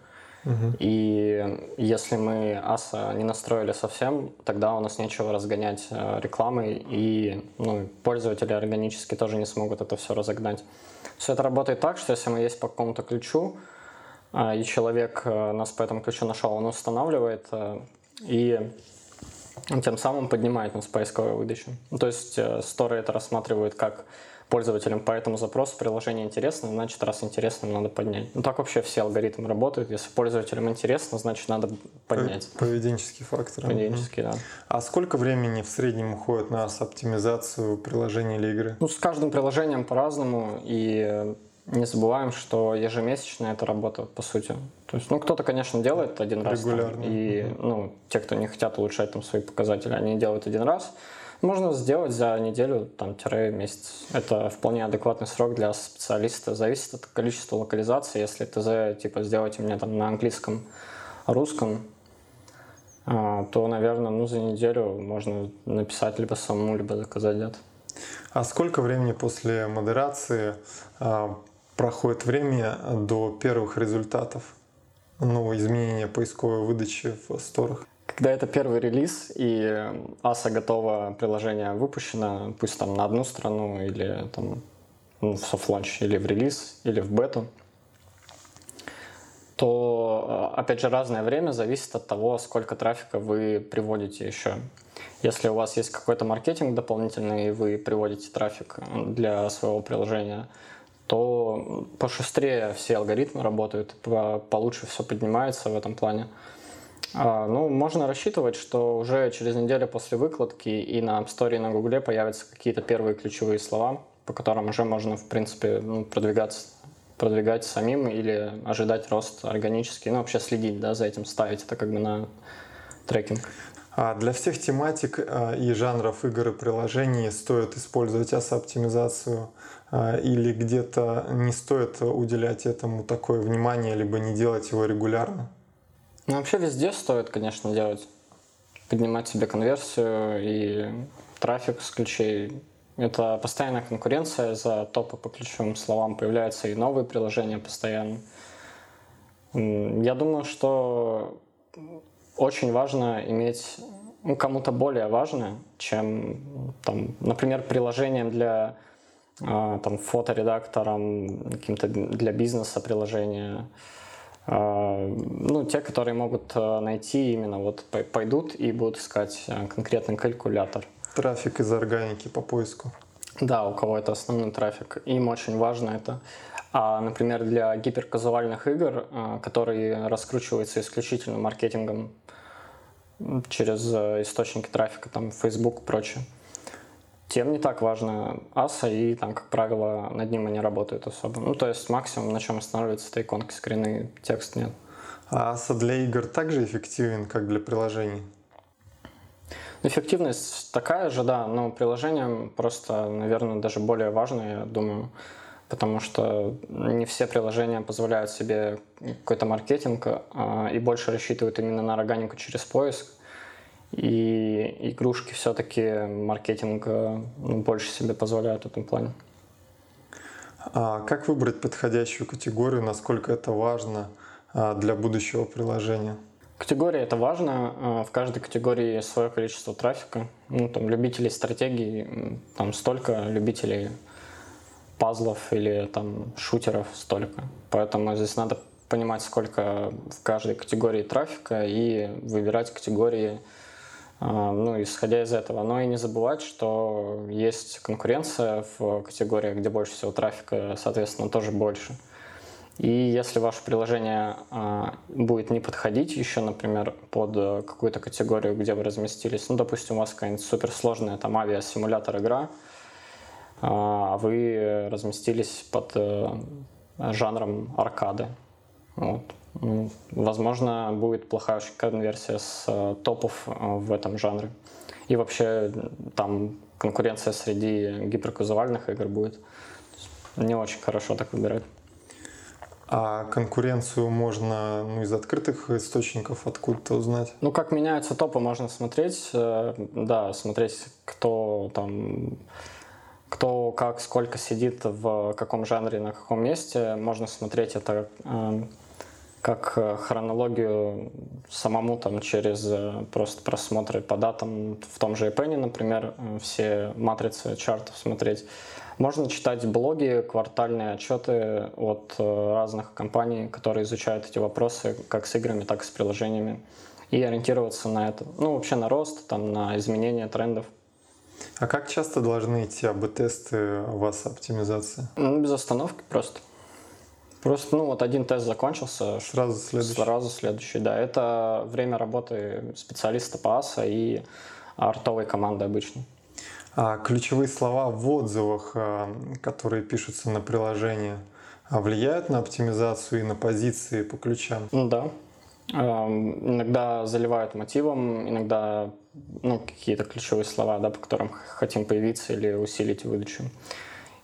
И 0.80 1.58
если 1.78 2.15
мы 2.15 2.54
ASA 2.54 3.15
не 3.15 3.23
настроили 3.23 3.73
совсем, 3.73 4.32
тогда 4.45 4.73
у 4.75 4.80
нас 4.80 4.97
нечего 4.97 5.34
разгонять 5.34 5.88
рекламой, 5.91 6.86
и 6.89 7.45
ну, 7.58 7.89
пользователи 8.04 8.54
органически 8.54 9.15
тоже 9.15 9.36
не 9.36 9.45
смогут 9.45 9.82
это 9.82 9.97
все 9.97 10.13
разогнать. 10.13 10.63
Все 11.17 11.34
это 11.34 11.43
работает 11.43 11.82
так, 11.82 11.97
что 11.97 12.13
если 12.13 12.30
мы 12.30 12.39
есть 12.39 12.60
по 12.60 12.67
какому-то 12.67 13.04
ключу, 13.04 13.58
и 14.34 14.63
человек 14.63 15.25
нас 15.25 15.71
по 15.71 15.84
этому 15.84 16.02
ключу 16.02 16.25
нашел, 16.25 16.54
он 16.54 16.65
устанавливает 16.65 17.47
и 18.21 18.71
тем 19.84 19.97
самым 19.97 20.30
поднимает 20.30 20.75
нас 20.75 20.88
поисковую 20.88 21.38
выдачу. 21.38 21.71
То 21.97 22.08
есть 22.08 22.39
сторы 22.63 22.95
э, 22.95 22.99
это 22.99 23.12
рассматривают 23.12 23.75
как 23.75 24.06
пользователям 24.49 24.99
по 24.99 25.12
этому 25.12 25.38
запросу 25.38 25.77
приложение 25.77 26.25
интересно, 26.25 26.69
значит, 26.69 27.01
раз 27.03 27.23
интересно, 27.23 27.69
надо 27.69 27.89
поднять. 27.89 28.33
Ну, 28.33 28.41
так 28.41 28.57
вообще 28.57 28.81
все 28.81 29.03
алгоритмы 29.03 29.47
работают. 29.47 29.91
Если 29.91 30.09
пользователям 30.09 30.69
интересно, 30.69 31.17
значит, 31.17 31.47
надо 31.47 31.69
поднять. 32.07 32.49
Поведенческий 32.57 33.25
фактор. 33.25 33.65
Поведенческий, 33.65 34.23
да. 34.23 34.33
А 34.67 34.81
сколько 34.81 35.17
времени 35.17 35.62
в 35.62 35.67
среднем 35.69 36.13
уходит 36.13 36.49
на 36.49 36.65
оптимизацию 36.65 37.77
приложения 37.77 38.38
или 38.38 38.51
игры? 38.51 38.77
Ну, 38.79 38.88
с 38.88 38.97
каждым 38.97 39.29
приложением 39.29 39.85
по-разному, 39.85 40.59
и 40.63 41.35
не 41.67 41.85
забываем, 41.85 42.31
что 42.31 42.73
ежемесячно 42.73 43.47
это 43.47 43.67
работа, 43.67 44.03
по 44.03 44.23
сути. 44.23 44.55
То 44.88 44.97
есть, 44.97 45.12
ну, 45.12 45.19
кто-то, 45.19 45.43
конечно, 45.43 45.83
делает 45.83 46.19
один 46.19 46.41
раз. 46.41 46.59
Регулярно. 46.59 47.03
И, 47.05 47.43
ну, 47.59 47.93
те, 48.09 48.19
кто 48.19 48.33
не 48.33 48.47
хотят 48.47 48.79
улучшать 48.79 49.12
там 49.12 49.21
свои 49.21 49.43
показатели, 49.43 49.93
они 49.93 50.17
делают 50.17 50.47
один 50.47 50.63
раз. 50.63 50.91
Можно 51.41 51.71
сделать 51.71 52.12
за 52.12 52.38
неделю, 52.38 52.86
там, 52.86 53.15
тире 53.15 53.49
месяц. 53.52 54.08
Это 54.12 54.49
вполне 54.49 54.84
адекватный 54.84 55.25
срок 55.25 55.56
для 55.56 55.71
специалиста. 55.73 56.54
Зависит 56.54 56.95
от 56.95 57.06
количества 57.06 57.56
локализации. 57.56 58.19
Если 58.19 58.43
ТЗ, 58.43 59.02
типа, 59.02 59.23
сделайте 59.23 59.62
мне 59.62 59.78
там 59.78 59.97
на 59.97 60.10
английском, 60.10 60.65
русском, 61.28 61.86
а, 63.06 63.45
то, 63.45 63.67
наверное, 63.67 64.12
ну, 64.12 64.28
за 64.28 64.39
неделю 64.39 64.99
можно 64.99 65.49
написать 65.65 66.19
либо 66.19 66.36
самому, 66.36 66.75
либо 66.75 66.97
заказать 66.97 67.38
где-то. 67.38 67.58
А 68.32 68.43
сколько 68.43 68.82
времени 68.82 69.13
после 69.13 69.67
модерации 69.67 70.56
а, 70.99 71.39
проходит 71.78 72.25
время 72.25 72.78
до 72.93 73.32
первых 73.32 73.78
результатов, 73.78 74.56
ну, 75.19 75.56
изменения 75.56 76.08
поисковой 76.08 76.65
выдачи 76.65 77.15
в 77.28 77.39
сторах. 77.39 77.86
Когда 78.19 78.34
это 78.34 78.47
первый 78.47 78.82
релиз 78.82 79.32
и 79.34 79.93
ASO 80.23 80.49
готово, 80.49 81.15
приложение 81.17 81.71
выпущено, 81.71 82.53
пусть 82.60 82.77
там 82.77 82.93
на 82.93 83.05
одну 83.05 83.23
страну 83.23 83.82
или 83.82 84.27
там 84.34 84.62
ну, 85.21 85.38
в 85.38 85.39
soft 85.39 85.62
launch, 85.62 86.01
или 86.01 86.17
в 86.17 86.25
релиз, 86.25 86.82
или 86.84 86.99
в 86.99 87.10
бету, 87.13 87.47
то, 89.55 90.51
э, 90.53 90.60
опять 90.60 90.82
же, 90.82 90.89
разное 90.89 91.23
время 91.23 91.53
зависит 91.53 91.95
от 91.95 92.08
того, 92.08 92.38
сколько 92.39 92.75
трафика 92.75 93.19
вы 93.19 93.62
приводите 93.62 94.27
еще. 94.27 94.55
Если 95.23 95.47
у 95.47 95.53
вас 95.53 95.77
есть 95.77 95.91
какой-то 95.91 96.25
маркетинг 96.25 96.75
дополнительный, 96.75 97.47
и 97.47 97.51
вы 97.51 97.77
приводите 97.77 98.29
трафик 98.32 98.79
для 99.05 99.49
своего 99.49 99.79
приложения, 99.79 100.49
то 101.08 101.88
пошустрее 101.99 102.73
все 102.73 102.97
алгоритмы 102.97 103.43
работают, 103.43 103.95
получше 104.49 104.88
все 104.88 105.03
поднимается 105.03 105.69
в 105.69 105.77
этом 105.77 105.95
плане. 105.95 106.27
А, 107.13 107.47
ну, 107.47 107.69
можно 107.69 108.07
рассчитывать, 108.07 108.55
что 108.55 108.97
уже 108.99 109.31
через 109.31 109.55
неделю 109.55 109.87
после 109.87 110.17
выкладки 110.17 110.69
и 110.69 111.01
на 111.01 111.19
App 111.19 111.27
Store, 111.27 111.55
и 111.55 111.59
на 111.59 111.71
Гугле 111.71 112.01
появятся 112.01 112.45
какие-то 112.49 112.81
первые 112.81 113.15
ключевые 113.15 113.59
слова, 113.59 114.01
по 114.25 114.33
которым 114.33 114.69
уже 114.69 114.83
можно, 114.83 115.17
в 115.17 115.27
принципе, 115.27 115.79
ну, 115.81 116.05
продвигаться 116.05 116.67
продвигать 117.17 117.65
самим 117.65 118.07
или 118.07 118.53
ожидать 118.65 119.11
рост 119.11 119.43
органический, 119.43 120.09
ну, 120.09 120.19
вообще 120.19 120.39
следить, 120.39 120.79
да, 120.79 120.95
за 120.95 121.05
этим, 121.05 121.25
ставить 121.25 121.63
это 121.63 121.75
как 121.75 121.91
бы 121.91 121.99
на 121.99 122.29
трекинг. 123.05 123.41
А 123.91 124.15
для 124.15 124.31
всех 124.31 124.59
тематик 124.59 125.19
а, 125.19 125.53
и 125.53 125.73
жанров 125.73 126.23
игр 126.23 126.47
и 126.47 126.51
приложений 126.53 127.31
стоит 127.31 127.75
использовать 127.75 128.33
asa-оптимизацию 128.33 129.49
а, 129.91 130.15
или 130.15 130.53
где-то 130.53 131.27
не 131.31 131.51
стоит 131.51 132.01
уделять 132.01 132.65
этому 132.65 133.03
такое 133.03 133.41
внимание, 133.41 133.95
либо 133.95 134.19
не 134.19 134.33
делать 134.33 134.71
его 134.71 134.85
регулярно? 134.85 135.49
Ну, 136.29 136.35
вообще 136.35 136.59
везде 136.59 136.91
стоит, 136.91 137.31
конечно, 137.31 137.73
делать. 137.73 138.07
Поднимать 138.87 139.27
себе 139.27 139.47
конверсию 139.47 140.37
и 140.39 140.91
трафик 141.39 141.81
с 141.81 141.89
ключей. 141.89 142.61
Это 142.97 143.39
постоянная 143.41 143.81
конкуренция 143.81 144.53
за 144.53 144.85
топы 144.85 145.17
по 145.17 145.29
ключевым 145.29 145.75
словам. 145.75 146.15
Появляются 146.15 146.67
и 146.67 146.75
новые 146.75 147.03
приложения 147.03 147.57
постоянно. 147.57 148.19
Я 149.55 150.13
думаю, 150.13 150.43
что 150.43 151.41
очень 152.37 152.71
важно 152.71 153.23
иметь 153.25 153.77
ну, 154.21 154.35
кому-то 154.35 154.71
более 154.71 155.07
важное, 155.07 155.55
чем, 155.79 156.75
там, 156.83 157.15
например, 157.21 157.63
приложением 157.63 158.29
для 158.29 158.75
а, 159.41 159.79
там, 159.79 159.97
фоторедактором, 159.97 161.49
каким-то 161.49 161.87
для 161.87 162.31
бизнеса 162.31 162.81
приложения. 162.81 163.65
А, 164.51 164.97
ну, 165.07 165.63
те, 165.63 165.79
которые 165.79 166.15
могут 166.15 166.55
э, 166.55 166.79
найти 166.79 167.33
именно 167.33 167.59
вот 167.59 167.85
пойдут 168.12 168.55
и 168.55 168.71
будут 168.71 168.97
искать 168.97 169.45
э, 169.47 169.67
конкретный 169.67 170.17
калькулятор. 170.17 170.85
Трафик 171.15 171.59
из 171.59 171.71
органики 171.71 172.27
по 172.29 172.41
поиску. 172.41 172.91
Да, 173.39 173.67
у 173.67 173.75
кого 173.75 173.99
это 173.99 174.12
основной 174.12 174.49
трафик. 174.49 175.03
Им 175.05 175.27
очень 175.27 175.55
важно 175.55 175.91
это. 175.91 176.19
А, 176.73 176.99
например, 176.99 177.43
для 177.43 177.77
гиперказуальных 177.77 178.67
игр, 178.67 179.05
э, 179.12 179.39
которые 179.43 180.07
раскручиваются 180.07 180.79
исключительно 180.79 181.38
маркетингом 181.38 182.12
через 183.49 183.81
источники 184.25 184.67
трафика, 184.67 185.09
там 185.09 185.31
Facebook 185.31 185.81
и 185.81 185.85
прочее, 185.85 186.23
тем 187.29 187.51
не 187.51 187.59
так 187.59 187.81
важно 187.81 188.41
аса, 188.55 188.89
и 188.89 189.15
там, 189.15 189.33
как 189.33 189.49
правило, 189.49 190.09
над 190.09 190.31
ним 190.31 190.47
они 190.47 190.59
работают 190.59 191.07
особо. 191.07 191.39
Ну, 191.39 191.53
то 191.53 191.67
есть 191.67 191.89
максимум, 191.89 192.33
на 192.33 192.39
чем 192.39 192.57
останавливается, 192.57 193.07
это 193.09 193.21
иконки, 193.21 193.53
скрины, 193.53 194.09
текст 194.23 194.55
нет. 194.55 194.71
А 195.29 195.51
аса 195.51 195.75
для 195.75 195.95
игр 195.95 196.25
также 196.25 196.63
эффективен, 196.63 197.27
как 197.27 197.47
для 197.47 197.59
приложений? 197.59 198.23
Эффективность 199.83 200.71
такая 200.73 201.09
же, 201.11 201.23
да, 201.23 201.47
но 201.47 201.69
приложением 201.69 202.49
просто, 202.49 203.07
наверное, 203.07 203.61
даже 203.61 203.79
более 203.79 204.09
важно, 204.09 204.41
я 204.41 204.65
думаю, 204.65 205.09
потому 205.69 205.99
что 205.99 206.57
не 206.67 207.05
все 207.05 207.27
приложения 207.27 207.79
позволяют 207.81 208.31
себе 208.31 208.79
какой-то 208.99 209.45
маркетинг 209.45 210.07
а, 210.33 210.67
и 210.73 210.79
больше 210.79 211.11
рассчитывают 211.11 211.59
именно 211.59 211.83
на 211.83 211.93
органику 211.93 212.35
через 212.35 212.65
поиск. 212.65 213.05
И 213.91 214.75
игрушки 214.80 215.34
все-таки 215.34 216.06
маркетинг 216.06 216.84
э, 216.86 217.21
ну, 217.38 217.62
больше 217.62 217.89
себе 217.89 218.13
позволяют 218.13 218.63
в 218.63 218.65
этом 218.67 218.84
плане. 218.84 219.12
А 220.73 221.02
как 221.02 221.28
выбрать 221.28 221.60
подходящую 221.62 222.28
категорию, 222.28 222.84
насколько 222.84 223.32
это 223.32 223.52
важно 223.52 224.10
а, 224.54 224.75
для 224.75 224.93
будущего 224.93 225.45
приложения? 225.45 226.17
Категория 226.58 226.99
это 226.99 227.15
важно. 227.15 227.73
Э, 227.80 228.04
в 228.08 228.12
каждой 228.12 228.41
категории 228.41 228.95
есть 228.95 229.10
свое 229.10 229.30
количество 229.30 229.73
трафика. 229.73 230.28
Ну, 230.49 230.69
там, 230.69 230.89
любителей 230.89 231.32
стратегий, 231.32 232.38
там 232.58 232.73
столько, 232.73 233.23
любителей 233.23 233.89
пазлов 234.99 235.52
или 235.52 235.89
там 235.91 236.34
шутеров 236.38 236.88
столько. 236.93 237.43
Поэтому 237.71 238.15
здесь 238.15 238.36
надо 238.36 238.60
понимать, 238.88 239.21
сколько 239.23 239.91
в 240.12 240.21
каждой 240.21 240.56
категории 240.56 241.04
трафика 241.04 241.63
и 241.65 242.10
выбирать 242.23 242.71
категории, 242.73 243.39
а, 243.39 243.68
ну, 244.19 244.82
исходя 244.82 245.23
из 245.23 245.34
этого. 245.34 245.63
Но 245.63 245.82
и 245.82 245.88
не 245.88 245.97
забывать, 245.97 246.41
что 246.41 247.25
есть 247.29 247.79
конкуренция 247.79 248.65
в 248.77 249.01
категориях, 249.01 249.58
где 249.58 249.69
больше 249.69 249.93
всего 249.93 250.12
трафика, 250.12 250.75
соответственно, 250.77 251.29
тоже 251.29 251.51
больше. 251.51 251.95
И 252.77 252.89
если 252.89 253.39
ваше 253.39 253.62
приложение 253.63 254.38
а, 254.51 254.95
будет 255.10 255.49
не 255.49 255.60
подходить 255.60 256.15
еще, 256.15 256.39
например, 256.39 256.95
под 257.12 257.34
какую-то 257.65 257.99
категорию, 257.99 258.55
где 258.55 258.73
вы 258.73 258.84
разместились, 258.84 259.49
ну, 259.49 259.58
допустим, 259.58 259.97
у 259.97 259.99
вас 259.99 260.13
какая-нибудь 260.13 260.45
суперсложная 260.45 261.17
там 261.17 261.36
авиасимулятор 261.38 262.17
игра, 262.17 262.49
а 263.62 264.17
вы 264.17 264.88
разместились 264.89 265.65
под 265.71 265.91
э, 265.95 266.29
жанром 266.97 267.73
аркады. 267.77 268.27
Вот. 268.95 269.23
Возможно, 269.53 270.91
будет 270.93 271.27
плохая 271.27 271.62
конверсия 271.77 272.39
с 272.39 272.65
э, 272.67 272.95
топов 273.03 273.43
э, 273.47 273.51
в 273.55 273.91
этом 273.91 274.17
жанре. 274.17 274.49
И 275.07 275.15
вообще 275.15 275.71
там 276.15 276.57
конкуренция 276.77 277.33
среди 277.33 278.05
гиперказуальных 278.05 278.89
игр 278.89 279.07
будет. 279.07 279.39
Не 280.38 280.55
очень 280.55 280.79
хорошо 280.79 281.15
так 281.15 281.33
выбирать. 281.33 281.63
А 282.88 283.25
конкуренцию 283.25 284.09
можно 284.09 284.83
ну, 284.83 285.03
из 285.03 285.13
открытых 285.13 285.69
источников 285.69 286.47
откуда-то 286.47 286.95
узнать? 286.95 287.33
Ну, 287.41 287.51
как 287.51 287.71
меняются 287.71 288.15
топы, 288.15 288.39
можно 288.39 288.67
смотреть. 288.67 289.29
Э, 289.33 289.73
да, 289.77 290.33
смотреть, 290.33 290.85
кто 291.05 291.71
там 291.73 292.38
кто 293.29 293.71
как, 293.71 293.99
сколько 293.99 294.38
сидит 294.38 294.81
в 294.83 295.33
каком 295.33 295.65
жанре, 295.65 295.99
на 295.99 296.12
каком 296.12 296.43
месте. 296.43 296.95
Можно 296.95 297.27
смотреть 297.27 297.75
это 297.75 298.09
как 299.41 299.73
э, 299.78 299.95
хронологию 299.97 301.12
самому 301.49 301.97
там 301.97 302.19
через 302.19 302.65
э, 302.65 303.06
просто 303.12 303.41
просмотры 303.41 304.02
по 304.02 304.17
датам 304.17 304.78
в 304.93 304.99
том 304.99 305.15
же 305.15 305.28
EPN, 305.28 305.58
например, 305.58 306.13
э, 306.17 306.39
все 306.41 306.93
матрицы 306.95 307.56
чартов 307.56 307.97
смотреть. 307.97 308.45
Можно 308.97 309.30
читать 309.30 309.65
блоги, 309.65 310.25
квартальные 310.28 310.91
отчеты 310.91 311.69
от 311.78 312.15
разных 312.17 312.93
компаний, 312.93 313.47
которые 313.47 313.84
изучают 313.84 314.25
эти 314.25 314.39
вопросы 314.39 314.97
как 315.08 315.25
с 315.25 315.36
играми, 315.36 315.63
так 315.63 315.84
и 315.84 315.86
с 315.86 315.89
приложениями, 315.89 316.60
и 317.10 317.23
ориентироваться 317.23 317.88
на 317.88 318.10
это. 318.10 318.25
Ну, 318.38 318.56
вообще 318.56 318.75
на 318.75 318.89
рост, 318.89 319.25
там, 319.28 319.54
на 319.54 319.78
изменение 319.78 320.28
трендов. 320.28 320.65
А 321.60 321.67
как 321.67 321.88
часто 321.88 322.19
должны 322.19 322.65
идти 322.65 322.88
АБ-тесты 322.88 323.84
у 323.84 323.99
вас 323.99 324.25
оптимизации? 324.25 325.08
Ну, 325.15 325.39
без 325.39 325.52
остановки 325.52 326.04
просто. 326.10 326.41
Просто, 327.41 327.78
ну, 327.78 327.86
вот 327.86 328.02
один 328.02 328.25
тест 328.25 328.45
закончился. 328.45 329.19
Сразу 329.19 329.58
следующий. 329.58 330.02
Сразу 330.02 330.30
следующий, 330.30 330.80
да. 330.80 330.99
Это 330.99 331.63
время 331.67 331.97
работы 331.97 332.73
специалиста 332.75 333.38
по 333.38 333.60
АСА 333.60 333.86
и 333.86 334.21
артовой 334.75 335.25
команды 335.25 335.65
обычно. 335.65 336.04
А 336.75 336.97
ключевые 336.97 337.47
слова 337.47 337.89
в 337.89 338.10
отзывах, 338.10 338.71
а, 338.75 339.15
которые 339.41 339.84
пишутся 339.84 340.30
на 340.30 340.39
приложении, 340.41 341.15
а 341.69 341.82
влияют 341.82 342.30
на 342.30 342.39
оптимизацию 342.39 343.21
и 343.21 343.23
на 343.23 343.36
позиции 343.36 344.04
по 344.04 344.17
ключам? 344.17 344.67
Да. 344.71 345.10
Иногда 345.71 347.06
заливают 347.06 347.54
мотивом, 347.54 348.28
иногда 348.28 348.89
ну, 349.43 349.60
какие-то 349.60 350.04
ключевые 350.04 350.45
слова, 350.45 350.80
да, 350.80 350.89
по 350.89 350.99
которым 350.99 351.30
хотим 351.30 351.86
появиться 351.86 352.34
или 352.34 352.54
усилить 352.54 353.06
выдачу. 353.06 353.43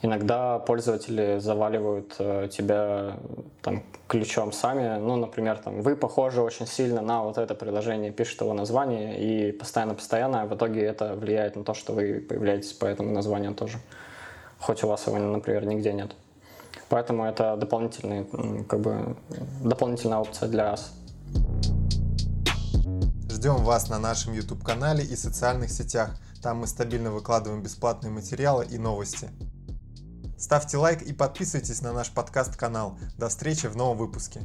Иногда 0.01 0.59
пользователи 0.59 1.39
заваливают 1.39 2.15
э, 2.19 2.49
тебя 2.51 3.17
там, 3.61 3.83
ключом 4.07 4.51
сами. 4.51 4.99
Ну, 4.99 5.15
например, 5.15 5.57
там, 5.57 5.81
вы 5.81 5.95
похожи 5.95 6.41
очень 6.41 6.67
сильно 6.67 7.01
на 7.01 7.23
вот 7.23 7.37
это 7.37 7.55
приложение, 7.55 8.11
пишет 8.11 8.41
его 8.41 8.53
название, 8.53 9.19
и 9.19 9.51
постоянно-постоянно 9.51 10.45
в 10.45 10.55
итоге 10.55 10.83
это 10.83 11.15
влияет 11.15 11.55
на 11.55 11.63
то, 11.63 11.73
что 11.73 11.93
вы 11.93 12.19
появляетесь 12.19 12.73
по 12.73 12.85
этому 12.85 13.11
названию 13.11 13.53
тоже. 13.55 13.79
Хоть 14.59 14.83
у 14.83 14.87
вас 14.87 15.07
его, 15.07 15.17
например, 15.17 15.65
нигде 15.65 15.93
нет. 15.93 16.11
Поэтому 16.89 17.25
это 17.25 17.55
дополнительный, 17.55 18.25
как 18.65 18.79
бы, 18.79 19.15
дополнительная 19.63 20.19
опция 20.19 20.49
для 20.49 20.71
вас. 20.71 20.93
Ждем 23.29 23.63
вас 23.63 23.89
на 23.89 23.99
нашем 23.99 24.33
YouTube-канале 24.33 25.03
и 25.03 25.15
социальных 25.15 25.71
сетях. 25.71 26.15
Там 26.43 26.57
мы 26.57 26.67
стабильно 26.67 27.11
выкладываем 27.11 27.63
бесплатные 27.63 28.11
материалы 28.11 28.65
и 28.65 28.77
новости. 28.77 29.29
Ставьте 30.45 30.77
лайк 30.77 31.01
и 31.01 31.11
подписывайтесь 31.11 31.81
на 31.81 31.91
наш 31.91 32.11
подкаст-канал. 32.11 32.99
До 33.17 33.29
встречи 33.29 33.65
в 33.65 33.75
новом 33.75 33.97
выпуске. 33.97 34.41